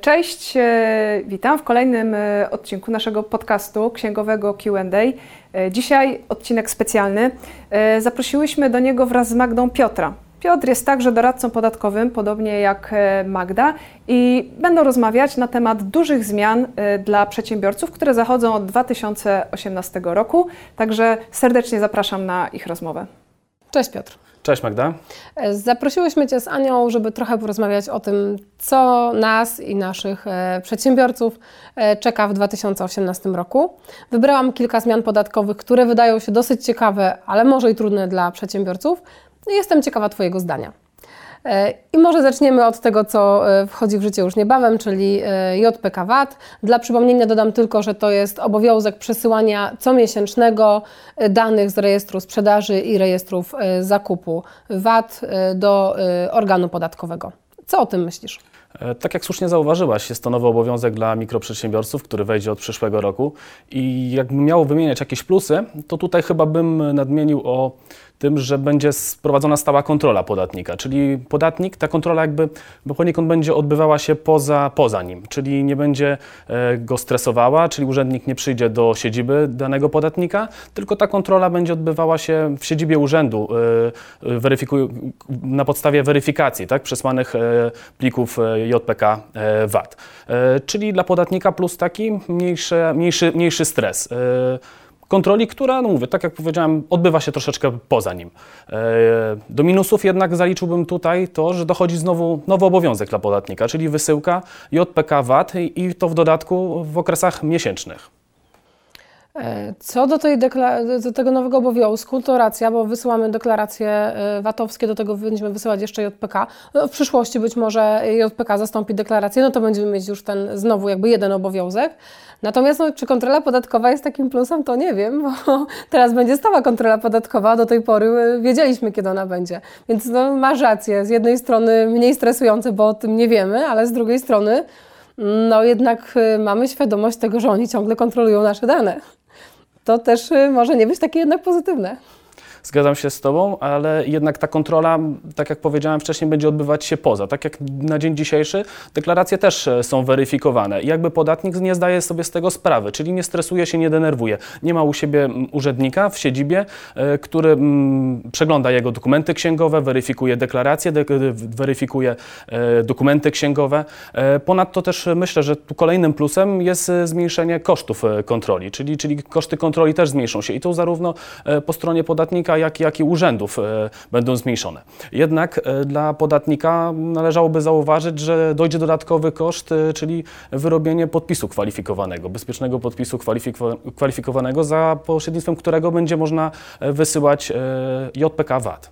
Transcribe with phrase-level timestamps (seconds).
[0.00, 4.84] Cześć, e, witam w kolejnym e, odcinku naszego podcastu księgowego QA.
[5.54, 7.30] E, dzisiaj odcinek specjalny.
[7.98, 10.12] Zaprosiłyśmy do niego wraz z Magdą Piotra.
[10.40, 12.94] Piotr jest także doradcą podatkowym, podobnie jak
[13.26, 13.74] Magda,
[14.08, 16.66] i będą rozmawiać na temat dużych zmian
[17.04, 20.46] dla przedsiębiorców, które zachodzą od 2018 roku.
[20.76, 23.06] Także serdecznie zapraszam na ich rozmowę.
[23.72, 24.18] Cześć Piotr.
[24.42, 24.94] Cześć Magda.
[25.50, 31.38] Zaprosiłyśmy Cię z Anią, żeby trochę porozmawiać o tym, co nas i naszych e, przedsiębiorców
[31.76, 33.76] e, czeka w 2018 roku.
[34.10, 39.02] Wybrałam kilka zmian podatkowych, które wydają się dosyć ciekawe, ale może i trudne dla przedsiębiorców.
[39.46, 40.72] Jestem ciekawa Twojego zdania.
[41.44, 45.58] E, I może zaczniemy od tego, co e, wchodzi w życie już niebawem, czyli e,
[45.58, 46.36] JPK VAT.
[46.62, 50.82] Dla przypomnienia dodam tylko, że to jest obowiązek przesyłania comiesięcznego
[51.30, 55.20] danych z rejestru sprzedaży i rejestrów zakupu VAT
[55.54, 55.96] do
[56.30, 57.32] organu podatkowego.
[57.66, 58.38] Co o tym myślisz?
[59.00, 63.32] Tak jak słusznie zauważyłaś, jest to nowy obowiązek dla mikroprzedsiębiorców, który wejdzie od przyszłego roku.
[63.70, 67.72] I jakbym miało wymieniać jakieś plusy, to tutaj chyba bym nadmienił o
[68.18, 72.48] tym, że będzie sprowadzona stała kontrola podatnika, czyli podatnik, ta kontrola jakby
[72.96, 76.18] poniekąd będzie odbywała się poza, poza nim, czyli nie będzie
[76.48, 81.72] e, go stresowała, czyli urzędnik nie przyjdzie do siedziby danego podatnika, tylko ta kontrola będzie
[81.72, 83.48] odbywała się w siedzibie urzędu
[84.22, 84.56] e,
[85.42, 89.20] na podstawie weryfikacji tak, przesłanych e, plików JPK
[89.66, 89.96] VAT.
[90.66, 94.08] Czyli dla podatnika plus taki mniejszy, mniejszy, mniejszy stres
[95.12, 98.30] kontroli, która, no mówię, tak jak powiedziałem, odbywa się troszeczkę poza nim.
[98.68, 98.82] E,
[99.50, 104.42] do minusów jednak zaliczyłbym tutaj to, że dochodzi znowu nowy obowiązek dla podatnika, czyli wysyłka
[104.72, 108.21] JPK VAT i to w dodatku w okresach miesięcznych.
[109.38, 110.38] E, co do, tej
[111.02, 115.80] do tego nowego obowiązku, to racja, bo wysyłamy deklaracje e, VAT-owskie, do tego będziemy wysyłać
[115.80, 116.46] jeszcze JPK.
[116.74, 120.88] No, w przyszłości być może JPK zastąpi deklarację, no to będziemy mieć już ten znowu
[120.88, 121.94] jakby jeden obowiązek.
[122.42, 125.30] Natomiast no, czy kontrola podatkowa jest takim plusem, to nie wiem, bo
[125.90, 129.60] teraz będzie stała kontrola podatkowa, do tej pory e, wiedzieliśmy, kiedy ona będzie.
[129.88, 133.86] Więc no, masz rację, z jednej strony mniej stresujące, bo o tym nie wiemy, ale
[133.86, 134.64] z drugiej strony
[135.48, 139.00] no jednak mamy świadomość tego, że oni ciągle kontrolują nasze dane
[139.84, 141.96] to też y, może nie być takie jednak pozytywne.
[142.62, 144.98] Zgadzam się z Tobą, ale jednak ta kontrola,
[145.34, 147.26] tak jak powiedziałem wcześniej, będzie odbywać się poza.
[147.26, 148.64] Tak jak na dzień dzisiejszy,
[148.94, 153.12] deklaracje też e, są weryfikowane i jakby podatnik nie zdaje sobie z tego sprawy, czyli
[153.12, 154.38] nie stresuje się, nie denerwuje.
[154.62, 156.64] Nie ma u siebie urzędnika w siedzibie,
[156.94, 157.56] e, który
[158.32, 160.92] przegląda jego dokumenty księgowe, weryfikuje deklaracje,
[161.34, 162.16] weryfikuje
[162.48, 163.84] e, dokumenty księgowe.
[164.44, 169.94] Ponadto też myślę, że tu kolejnym plusem jest zmniejszenie kosztów kontroli, czyli, czyli koszty kontroli
[169.94, 171.14] też zmniejszą się i to zarówno
[171.66, 174.82] po stronie podatnika, jak, jak i urzędów e, będą zmniejszone.
[175.12, 182.28] Jednak e, dla podatnika należałoby zauważyć, że dojdzie dodatkowy koszt, e, czyli wyrobienie podpisu kwalifikowanego,
[182.28, 183.18] bezpiecznego podpisu
[183.96, 186.50] kwalifikowanego, za pośrednictwem którego będzie można
[186.80, 187.52] wysyłać
[188.16, 188.90] JPK VAT.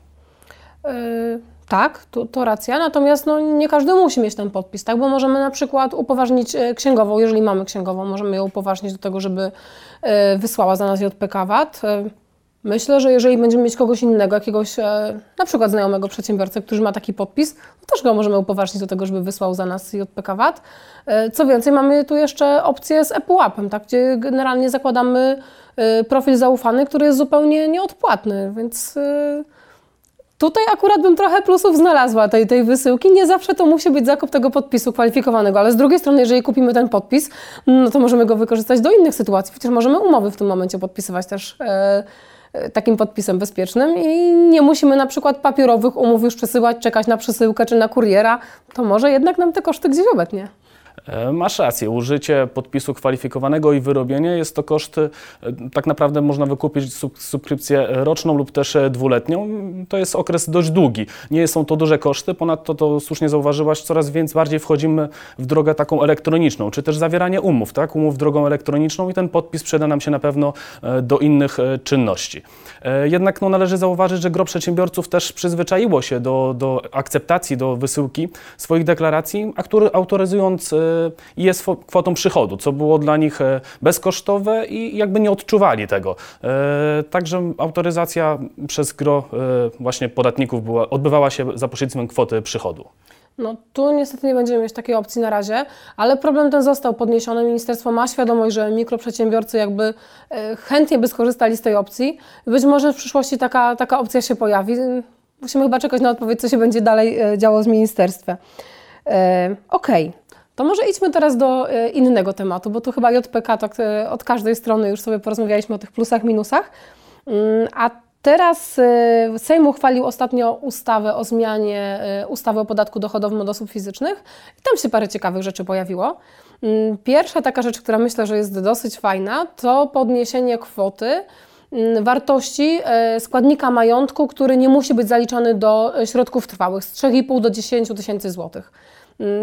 [1.68, 4.98] Tak, to, to, racja, natomiast no, nie każdy musi mieć ten podpis, tak?
[4.98, 9.52] bo możemy na przykład upoważnić księgową, jeżeli mamy księgową, możemy ją upoważnić do tego, żeby
[10.38, 11.80] wysłała za nas JPK VAT.
[12.64, 16.92] Myślę, że jeżeli będziemy mieć kogoś innego, jakiegoś e, na przykład znajomego przedsiębiorcę, który ma
[16.92, 20.62] taki podpis, to też go możemy upoważnić do tego, żeby wysłał za nas JPK VAT.
[21.06, 25.42] E, co więcej, mamy tu jeszcze opcję z ePUAP-em, tak, gdzie generalnie zakładamy
[25.76, 28.98] e, profil zaufany, który jest zupełnie nieodpłatny, więc
[30.38, 33.12] tutaj akurat bym trochę plusów znalazła tej, tej wysyłki.
[33.12, 36.74] Nie zawsze to musi być zakup tego podpisu kwalifikowanego, ale z drugiej strony, jeżeli kupimy
[36.74, 37.30] ten podpis,
[37.66, 39.52] no to możemy go wykorzystać do innych sytuacji.
[39.52, 41.56] Przecież możemy umowy w tym momencie podpisywać też
[42.72, 47.66] takim podpisem bezpiecznym i nie musimy na przykład papierowych umów już przesyłać, czekać na przesyłkę
[47.66, 48.38] czy na kuriera,
[48.74, 50.48] to może jednak nam te koszty gdzieś obetnie.
[51.06, 55.08] E, masz rację, użycie podpisu kwalifikowanego i wyrobienie jest to koszt, e,
[55.72, 59.48] tak naprawdę można wykupić subskrypcję roczną lub też e, dwuletnią.
[59.88, 61.06] To jest okres dość długi.
[61.30, 65.08] Nie są to duże koszty, ponadto to słusznie zauważyłaś, coraz więcej bardziej wchodzimy
[65.38, 67.96] w drogę taką elektroniczną, czy też zawieranie umów, tak?
[67.96, 70.52] umów drogą elektroniczną i ten podpis przyda nam się na pewno
[71.02, 72.42] do innych czynności.
[73.04, 78.28] Jednak no, należy zauważyć, że gro przedsiębiorców też przyzwyczaiło się do, do akceptacji, do wysyłki
[78.56, 80.74] swoich deklaracji, a który autoryzując
[81.36, 86.16] jest kwotą przychodu, co było dla nich e, bezkosztowe i jakby nie odczuwali tego.
[86.44, 89.36] E, także autoryzacja przez gro e,
[89.80, 92.84] właśnie podatników była, odbywała się za pośrednictwem kwoty przychodu.
[93.38, 95.64] No tu niestety nie będziemy mieć takiej opcji na razie,
[95.96, 97.44] ale problem ten został podniesiony.
[97.44, 99.94] Ministerstwo ma świadomość, że mikroprzedsiębiorcy jakby
[100.58, 102.18] chętnie by skorzystali z tej opcji.
[102.46, 104.74] Być może w przyszłości taka, taka opcja się pojawi.
[105.40, 108.36] Musimy chyba czekać na odpowiedź, co się będzie dalej działo z ministerstwem.
[109.68, 110.20] Okej, okay.
[110.54, 114.24] To może idźmy teraz do e, innego tematu, bo tu chyba JPK tak e, od
[114.24, 116.70] każdej strony już sobie porozmawialiśmy o tych plusach, minusach.
[117.26, 117.90] Mm, a
[118.22, 124.24] teraz e, Sejm uchwalił ostatnio ustawę o zmianie ustawy o podatku dochodowym od osób fizycznych
[124.58, 126.16] i tam się parę ciekawych rzeczy pojawiło.
[126.62, 131.24] Mm, pierwsza taka rzecz, która myślę, że jest dosyć fajna, to podniesienie kwoty
[131.72, 132.80] mm, wartości
[133.18, 138.30] składnika majątku, który nie musi być zaliczany do środków trwałych z 3,5 do 10 tysięcy
[138.30, 138.72] złotych.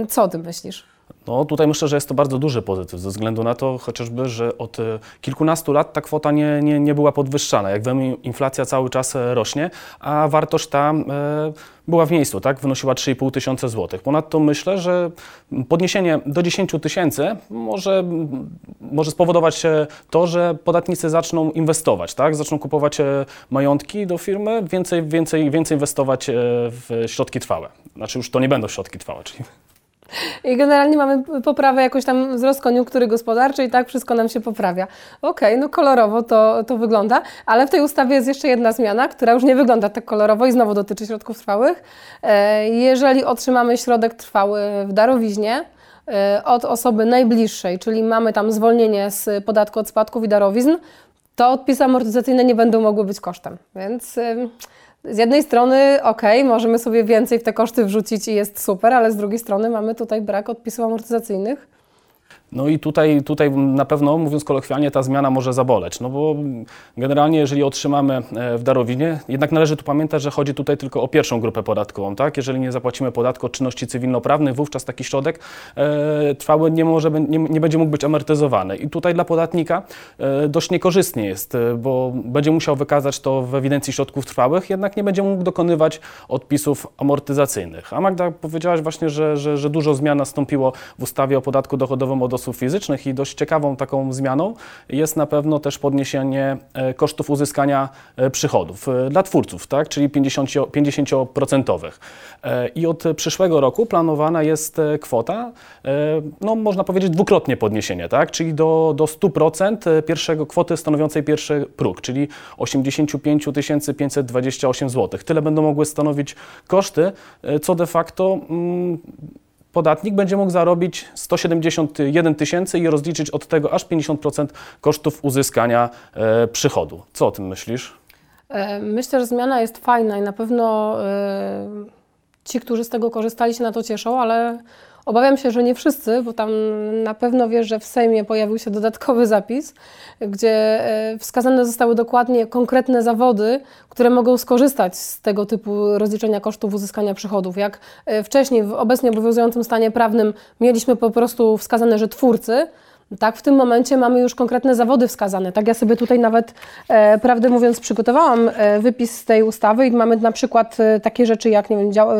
[0.10, 0.97] Co o tym myślisz?
[1.28, 4.58] No tutaj myślę, że jest to bardzo duży pozytyw, ze względu na to chociażby, że
[4.58, 7.70] od e, kilkunastu lat ta kwota nie, nie, nie była podwyższana.
[7.70, 9.70] Jak wiemy, inflacja cały czas e, rośnie,
[10.00, 11.54] a wartość ta e,
[11.88, 12.60] była w miejscu, tak?
[12.60, 14.02] wynosiła 3,5 tysiąca złotych.
[14.02, 15.12] Ponadto myślę, że
[15.70, 18.04] podniesienie do 10 tysięcy może,
[18.82, 19.64] może spowodować
[20.10, 22.36] to, że podatnicy zaczną inwestować, tak?
[22.36, 22.98] zaczną kupować
[23.50, 26.28] majątki do firmy, więcej, więcej, więcej inwestować
[26.72, 27.70] w środki trwałe.
[27.96, 29.44] Znaczy już to nie będą środki trwałe, czyli
[30.44, 34.88] i generalnie mamy poprawę jakoś tam wzrost koniunktury gospodarczej i tak wszystko nam się poprawia.
[35.22, 39.08] Okej, okay, no kolorowo to, to wygląda, ale w tej ustawie jest jeszcze jedna zmiana,
[39.08, 41.84] która już nie wygląda tak kolorowo i znowu dotyczy środków trwałych.
[42.24, 45.66] E, jeżeli otrzymamy środek trwały w darowiźnie,
[46.08, 50.76] e, od osoby najbliższej, czyli mamy tam zwolnienie z podatku od spadków i darowizn,
[51.36, 53.58] to odpisy amortyzacyjne nie będą mogły być kosztem.
[53.76, 54.20] Więc
[55.04, 59.12] z jednej strony, ok, możemy sobie więcej w te koszty wrzucić i jest super, ale
[59.12, 61.68] z drugiej strony mamy tutaj brak odpisów amortyzacyjnych.
[62.52, 66.36] No i tutaj, tutaj na pewno, mówiąc kolokwialnie, ta zmiana może zaboleć, no bo
[66.98, 71.08] generalnie jeżeli otrzymamy e, w darowinie, jednak należy tu pamiętać, że chodzi tutaj tylko o
[71.08, 72.38] pierwszą grupę podatkową, tak?
[72.38, 75.40] Jeżeli nie zapłacimy podatku od czynności cywilnoprawnych, wówczas taki środek
[75.76, 78.78] e, trwały nie, może, nie, nie, będzie mógł być amortyzowany.
[78.78, 79.84] I tutaj dla podatnika
[80.20, 84.98] e, dość niekorzystnie jest, e, bo będzie musiał wykazać to w ewidencji środków trwałych, jednak
[84.98, 87.94] nie będzie mógł dokonywać odpisów amortyzacyjnych.
[87.94, 92.17] A Magda powiedziałaś właśnie, że, że, że dużo zmian nastąpiło w ustawie o podatku dochodowym
[92.24, 94.54] od osób fizycznych i dość ciekawą taką zmianą
[94.90, 100.10] jest na pewno też podniesienie e, kosztów uzyskania e, przychodów e, dla twórców, tak, czyli
[100.10, 100.66] 50%.
[100.66, 101.92] 50%.
[102.76, 105.52] I od przyszłego roku planowana jest kwota,
[106.42, 112.02] no można powiedzieć dwukrotnie podniesienie, tak, czyli do, do 100% pierwszego kwoty stanowiącej pierwszy próg,
[112.02, 112.28] czyli
[112.58, 113.46] 85
[113.98, 115.20] 528 zł.
[115.26, 116.36] Tyle będą mogły stanowić
[116.68, 117.12] koszty,
[117.62, 118.98] co de facto mm,
[119.78, 124.48] podatnik będzie mógł zarobić 171 tysięcy i rozliczyć od tego aż 50%
[124.82, 127.02] kosztów uzyskania e, przychodu.
[127.14, 127.94] Co o tym myślisz?
[128.50, 131.68] E, myślę, że zmiana jest fajna i na pewno e,
[132.48, 134.60] ci, którzy z tego korzystali, się na to cieszą, ale
[135.08, 136.50] Obawiam się, że nie wszyscy, bo tam
[137.04, 139.74] na pewno wiesz, że w Sejmie pojawił się dodatkowy zapis,
[140.22, 143.60] gdzie e, wskazane zostały dokładnie konkretne zawody,
[143.90, 147.58] które mogą skorzystać z tego typu rozliczenia kosztów uzyskania przychodów.
[147.58, 152.68] Jak e, wcześniej w obecnie obowiązującym stanie prawnym mieliśmy po prostu wskazane, że twórcy,
[153.20, 155.52] tak, w tym momencie mamy już konkretne zawody wskazane.
[155.52, 156.54] Tak, ja sobie tutaj nawet,
[156.90, 161.26] e, prawdę mówiąc, przygotowałam e, wypis z tej ustawy i mamy na przykład e, takie
[161.26, 162.18] rzeczy jak, nie wiem, dział, e,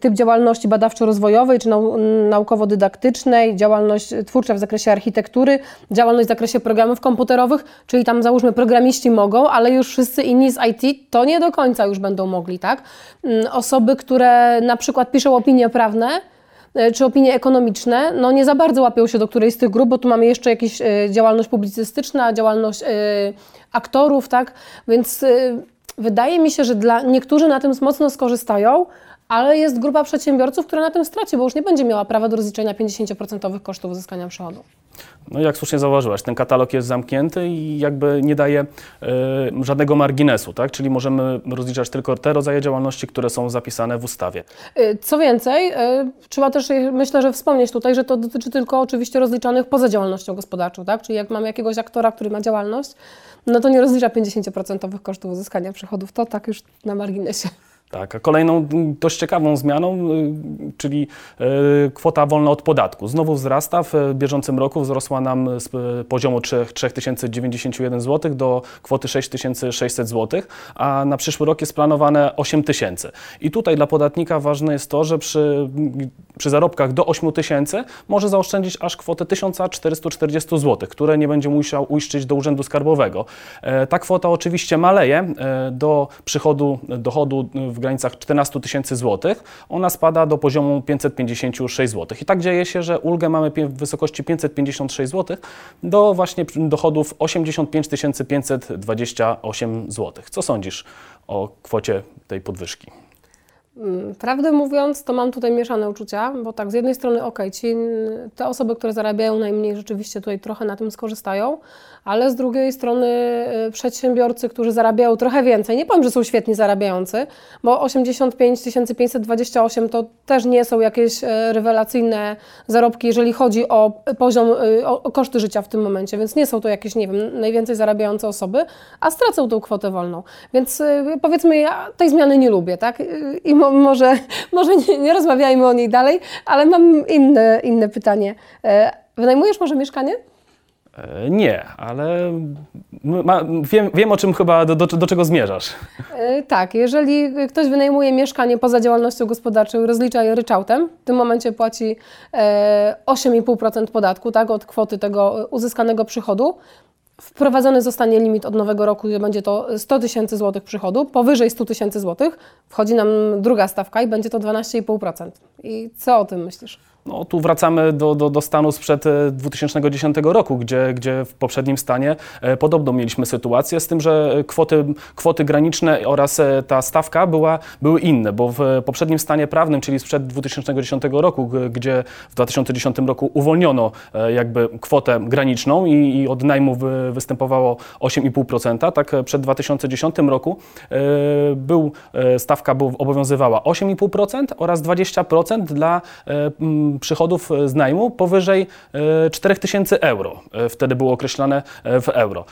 [0.00, 1.96] typ działalności badawczo-rozwojowej czy nau
[2.28, 5.58] naukowo-dydaktycznej, działalność twórcza w zakresie architektury,
[5.90, 10.58] działalność w zakresie programów komputerowych, czyli tam załóżmy programiści mogą, ale już wszyscy inni z
[10.68, 12.82] IT to nie do końca już będą mogli, tak?
[13.24, 16.20] Mm, osoby, które na przykład piszą opinie prawne,
[16.94, 19.98] czy opinie ekonomiczne, no nie za bardzo łapią się do którejś z tych grup, bo
[19.98, 22.86] tu mamy jeszcze jakąś e, działalność publicystyczna, działalność e,
[23.72, 24.52] aktorów, tak?
[24.88, 25.24] Więc
[25.98, 28.86] wydaje mi się, że dla niektórzy na tym mocno skorzystają,
[29.32, 32.36] ale jest grupa przedsiębiorców, która na tym straci, bo już nie będzie miała prawa do
[32.36, 34.62] rozliczenia 50% kosztów uzyskania przychodu.
[35.30, 39.06] No jak słusznie zauważyłaś, ten katalog jest zamknięty i jakby nie daje y,
[39.64, 40.70] żadnego marginesu, tak?
[40.70, 44.44] Czyli możemy rozliczać tylko te rodzaje działalności, które są zapisane w ustawie.
[44.74, 45.76] E, co więcej, y,
[46.28, 50.84] trzeba też myślę, że wspomnieć tutaj, że to dotyczy tylko oczywiście rozliczanych poza działalnością gospodarczą,
[50.84, 51.02] tak?
[51.02, 52.90] Czyli jak mamy jakiegoś aktora, który ma działalność,
[53.46, 57.48] no to nie rozlicza 50% kosztów uzyskania przychodów, to tak już na marginesie.
[57.92, 58.66] Tak, a kolejną
[59.00, 60.32] dość ciekawą zmianą, y,
[60.76, 61.08] czyli
[61.86, 63.08] y, kwota wolna od podatku.
[63.08, 63.82] Znowu wzrasta.
[63.82, 65.68] W bieżącym roku wzrosła nam z
[66.06, 66.40] poziomu
[66.74, 70.42] 3091 zł do kwoty 6600 zł,
[70.74, 73.12] a na przyszły rok jest planowane 8000.
[73.40, 75.68] I tutaj dla podatnika ważne jest to, że przy,
[76.38, 82.26] przy zarobkach do 8000 może zaoszczędzić aż kwotę 1440 zł, które nie będzie musiał uiszczyć
[82.26, 83.24] do Urzędu Skarbowego.
[83.62, 89.90] E, ta kwota oczywiście maleje e, do przychodu, dochodu w granicach 14 tysięcy złotych, ona
[89.90, 92.18] spada do poziomu 556 zł.
[92.20, 95.36] I tak dzieje się, że ulgę mamy w wysokości 556 zł
[95.82, 97.88] do właśnie dochodów 85
[98.28, 100.24] 528 zł.
[100.30, 100.84] Co sądzisz
[101.26, 102.90] o kwocie tej podwyżki?
[103.76, 107.74] Mm, prawdę mówiąc, to mam tutaj mieszane uczucia, bo tak, z jednej strony, ok, ci,
[108.36, 111.58] te osoby, które zarabiają najmniej, rzeczywiście tutaj trochę na tym skorzystają,
[112.04, 113.06] ale z drugiej strony
[113.68, 117.26] y, przedsiębiorcy, którzy zarabiają trochę więcej, nie powiem, że są świetni zarabiający,
[117.62, 118.60] bo 85
[118.98, 124.48] 528 to też nie są jakieś y, rewelacyjne zarobki, jeżeli chodzi o poziom,
[124.80, 127.76] y, o, koszty życia w tym momencie, więc nie są to jakieś, nie wiem, najwięcej
[127.76, 128.64] zarabiające osoby,
[129.00, 130.22] a stracą tą kwotę wolną.
[130.54, 130.82] Więc
[131.22, 133.02] powiedzmy, ja tej zmiany nie lubię, tak?
[133.44, 134.18] I mo, może,
[134.52, 138.34] może nie, nie rozmawiajmy o niej dalej, ale mam inne, inne pytanie.
[139.16, 140.31] Wynajmujesz może mieszkanie?
[140.96, 142.32] E, nie, ale
[143.04, 145.74] ma, wiem, wiem o czym chyba, do, do, do czego zmierzasz.
[146.14, 151.52] E, tak, jeżeli ktoś wynajmuje mieszkanie poza działalnością gospodarczą, rozlicza je ryczałtem, w tym momencie
[151.52, 151.96] płaci
[153.06, 156.54] 8,5% podatku tak, od kwoty tego uzyskanego przychodu.
[157.20, 161.04] Wprowadzony zostanie limit od nowego roku, będzie to 100 tysięcy złotych przychodu.
[161.04, 163.08] Powyżej 100 tysięcy złotych wchodzi nam
[163.38, 165.30] druga stawka i będzie to 12,5%.
[165.62, 166.78] I co o tym myślisz?
[167.06, 171.78] No, tu wracamy do, do, do stanu sprzed 2010 e, roku, gdzie, gdzie w poprzednim
[171.78, 177.26] stanie e, podobną mieliśmy sytuację, z tym, że kwoty, kwoty graniczne oraz e, ta stawka
[177.26, 182.96] była, były inne, bo w poprzednim stanie prawnym, czyli sprzed 2010 roku, gdzie w 2010
[183.06, 183.92] roku uwolniono
[184.34, 190.56] jakby kwotę graniczną i, i od najmu wy, występowało 8,5%, tak przed 2010 roku
[191.56, 191.92] był,
[192.38, 196.00] stawka obowiązywała 8,5% oraz 20% dla
[197.00, 198.66] przychodów e, z najmu powyżej
[199.32, 200.40] 4000 e, euro.
[200.52, 202.44] E, wtedy było określone w euro.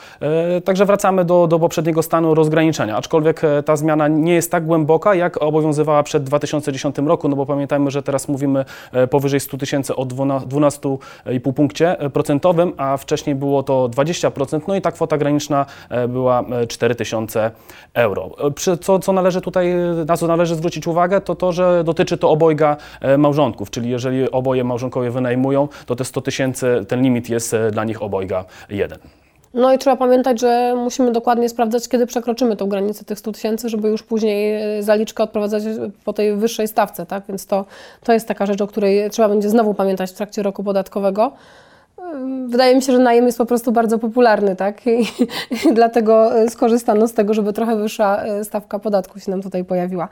[0.65, 5.41] Także wracamy do, do poprzedniego stanu rozgraniczenia, aczkolwiek ta zmiana nie jest tak głęboka, jak
[5.41, 8.65] obowiązywała przed 2010 roku, no bo pamiętajmy, że teraz mówimy
[9.09, 14.91] powyżej 100 tysięcy o 12,5 punkcie procentowym, a wcześniej było to 20%, no i ta
[14.91, 15.65] kwota graniczna
[16.07, 17.51] była 4000
[17.93, 18.29] euro.
[18.81, 19.73] Co, co należy tutaj,
[20.05, 22.77] na co należy zwrócić uwagę, to to, że dotyczy to obojga
[23.17, 27.83] małżonków, czyli jeżeli oboje małżonkowie wynajmują, to te 100 tysięcy, ten limit jest e, dla
[27.83, 28.99] nich obojga jeden.
[29.53, 33.69] No i trzeba pamiętać, że musimy dokładnie sprawdzać, kiedy przekroczymy tą granicę tych 100 tysięcy,
[33.69, 35.63] żeby już później e, zaliczkę odprowadzać
[36.05, 37.23] po tej wyższej stawce, tak?
[37.27, 37.65] Więc to,
[38.03, 41.31] to jest taka rzecz, o której trzeba będzie znowu pamiętać w trakcie roku podatkowego.
[42.47, 44.87] Wydaje mi się, że najem jest po prostu bardzo popularny, tak?
[44.87, 44.99] I,
[45.69, 50.07] i dlatego e, skorzystano z tego, żeby trochę wyższa stawka podatku się nam tutaj pojawiła.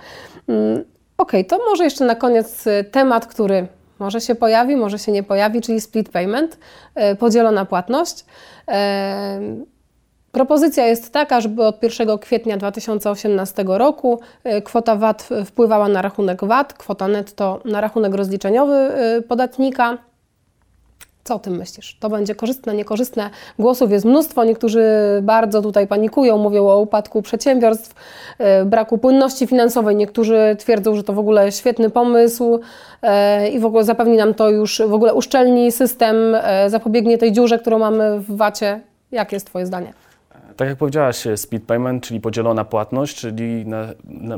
[1.18, 3.68] Okej, okay, to może jeszcze na koniec temat, który
[4.00, 6.58] może się pojawi, może się nie pojawi, czyli split payment,
[6.96, 8.26] e, podzielona płatność.
[8.68, 9.40] E,
[10.32, 16.46] propozycja jest taka, żeby od 1 kwietnia 2018 roku e, kwota VAT wpływała na rachunek
[16.46, 18.92] VAT, kwota netto na rachunek rozliczeniowy
[19.28, 20.09] podatnika.
[21.30, 21.98] Co o tym myślisz?
[22.00, 23.30] To będzie korzystne, niekorzystne?
[23.60, 24.44] Głosów jest mnóstwo.
[24.44, 24.84] Niektórzy
[25.22, 27.96] bardzo tutaj panikują, mówią o upadku przedsiębiorstw,
[28.38, 29.96] e, braku płynności finansowej.
[29.96, 32.60] Niektórzy twierdzą, że to w ogóle świetny pomysł
[33.02, 37.32] e, i w ogóle zapewni nam to już w ogóle uszczelni system, e, zapobiegnie tej
[37.32, 38.80] dziurze, którą mamy w VAT-ie.
[39.12, 40.09] Jakie jest Twoje zdanie?
[40.58, 43.66] Tak jak powiedziałaś, speed payment, czyli podzielona płatność, czyli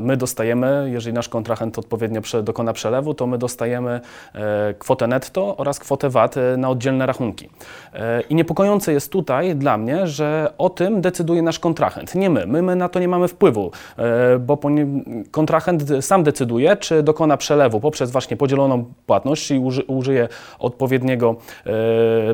[0.00, 4.00] my dostajemy, jeżeli nasz kontrahent odpowiednio dokona przelewu, to my dostajemy
[4.34, 7.48] e, kwotę netto oraz kwotę VAT e, na oddzielne rachunki.
[7.94, 12.46] E, I niepokojące jest tutaj dla mnie, że o tym decyduje nasz kontrahent, nie my.
[12.46, 13.70] My, my na to nie mamy wpływu,
[14.40, 14.58] bo
[15.30, 20.28] kontrahent sam decyduje, czy dokona przelewu poprzez właśnie podzieloną płatność, czyli uży, użyje
[20.58, 21.36] odpowiedniego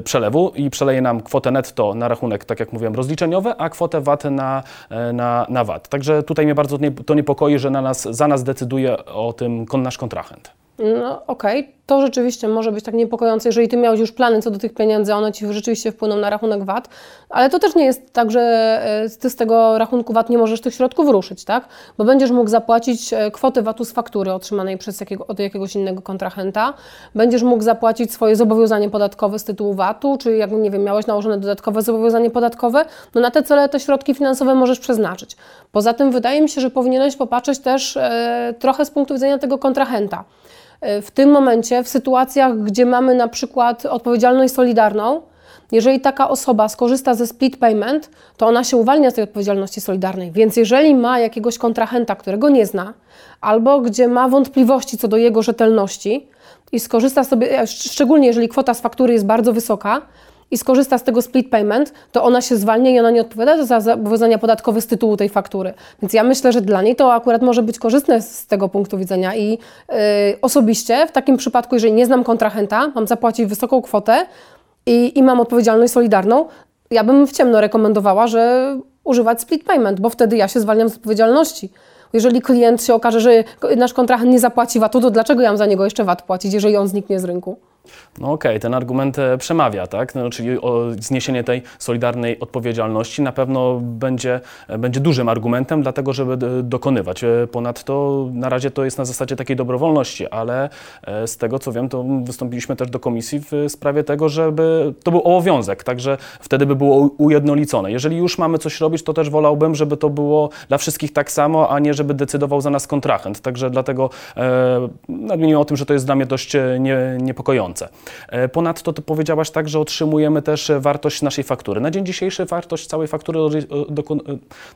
[0.04, 4.24] przelewu i przeleje nam kwotę netto na rachunek, tak jak mówiłem, rozliczeniowy, a kwotę VAT
[4.24, 5.88] na, e, na, na VAT.
[5.88, 9.98] Także tutaj mnie bardzo to niepokoi, że na nas, za nas decyduje o tym nasz
[9.98, 10.58] kontrahent.
[10.78, 14.50] No okej, okay to rzeczywiście może być tak niepokojące, jeżeli ty miałeś już plany co
[14.50, 16.88] do tych pieniędzy, one ci rzeczywiście wpłyną na rachunek VAT,
[17.30, 20.60] ale to też nie jest tak, że e, ty z tego rachunku VAT nie możesz
[20.60, 21.68] tych środków ruszyć, tak?
[21.98, 26.02] Bo będziesz mógł zapłacić e, kwotę VAT-u z faktury otrzymanej przez jakiego, od jakiegoś innego
[26.02, 26.74] kontrahenta,
[27.14, 31.38] będziesz mógł zapłacić swoje zobowiązanie podatkowe z tytułu VAT-u, czy jak nie wiem, miałeś nałożone
[31.38, 35.36] dodatkowe zobowiązanie podatkowe, no na te cele te środki finansowe możesz przeznaczyć.
[35.72, 39.58] Poza tym wydaje mi się, że powinieneś popatrzeć też e, trochę z punktu widzenia tego
[39.58, 40.24] kontrahenta.
[40.80, 45.22] E, w tym momencie, w sytuacjach, gdzie mamy na przykład odpowiedzialność solidarną,
[45.72, 50.32] jeżeli taka osoba skorzysta ze split payment, to ona się uwalnia z tej odpowiedzialności solidarnej.
[50.32, 52.94] Więc jeżeli ma jakiegoś kontrahenta, którego nie zna,
[53.40, 56.28] albo gdzie ma wątpliwości co do jego rzetelności
[56.72, 60.02] i skorzysta sobie, e, szczególnie jeżeli kwota z faktury jest bardzo wysoka,
[60.50, 63.80] i skorzysta z tego split payment, to ona się zwalnia i ona nie odpowiada za
[63.80, 65.74] zobowiązania podatkowe z tytułu tej faktury.
[66.02, 69.36] Więc ja myślę, że dla niej to akurat może być korzystne z tego punktu widzenia
[69.36, 69.96] i yy,
[70.42, 74.26] osobiście w takim przypadku, jeżeli nie znam kontrahenta, mam zapłacić wysoką kwotę
[74.86, 76.46] i, i mam odpowiedzialność solidarną,
[76.90, 80.96] ja bym w ciemno rekomendowała, że używać split payment, bo wtedy ja się zwalniam z
[80.96, 81.70] odpowiedzialności.
[82.12, 83.44] Jeżeli klient się okaże, że
[83.76, 86.76] nasz kontrahent nie zapłaci VAT-u, to dlaczego ja mam za niego jeszcze VAT płacić, jeżeli
[86.76, 87.56] on zniknie z rynku?
[88.18, 90.14] No okej, okay, ten argument e, przemawia, tak?
[90.14, 90.58] No, czyli
[90.98, 97.24] zniesienie tej solidarnej odpowiedzialności na pewno będzie, e, będzie dużym argumentem, dlatego żeby dokonywać.
[97.24, 100.68] E, ponadto na razie to jest na zasadzie takiej dobrowolności, ale
[101.26, 105.20] z tego co wiem, to wystąpiliśmy też do komisji w sprawie tego, żeby to był
[105.20, 107.92] obowiązek, także wtedy by było ujednolicone.
[107.92, 111.70] Jeżeli już mamy coś robić, to też wolałbym, żeby to było dla wszystkich tak samo,
[111.70, 113.40] a nie żeby decydował za nas kontrahent.
[113.40, 117.77] Także dlatego e, nadmieniłem o tym, że to jest dla mnie dość nie, niepokojące.
[118.28, 121.80] E, ponadto ty powiedziałaś tak, że otrzymujemy też wartość naszej faktury.
[121.80, 123.38] Na dzień dzisiejszy wartość całej faktury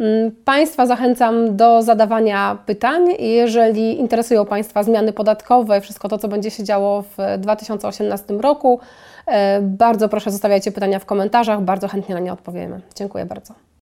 [0.00, 3.02] Mm, państwa zachęcam do zadawania pytań.
[3.18, 8.80] Jeżeli interesują Państwa zmiany podatkowe, wszystko to, co będzie się działo w 2018 roku,
[9.26, 12.80] e, bardzo proszę zostawiajcie pytania w komentarzach, bardzo chętnie na nie odpowiemy.
[12.94, 13.54] Dziękuję bardzo.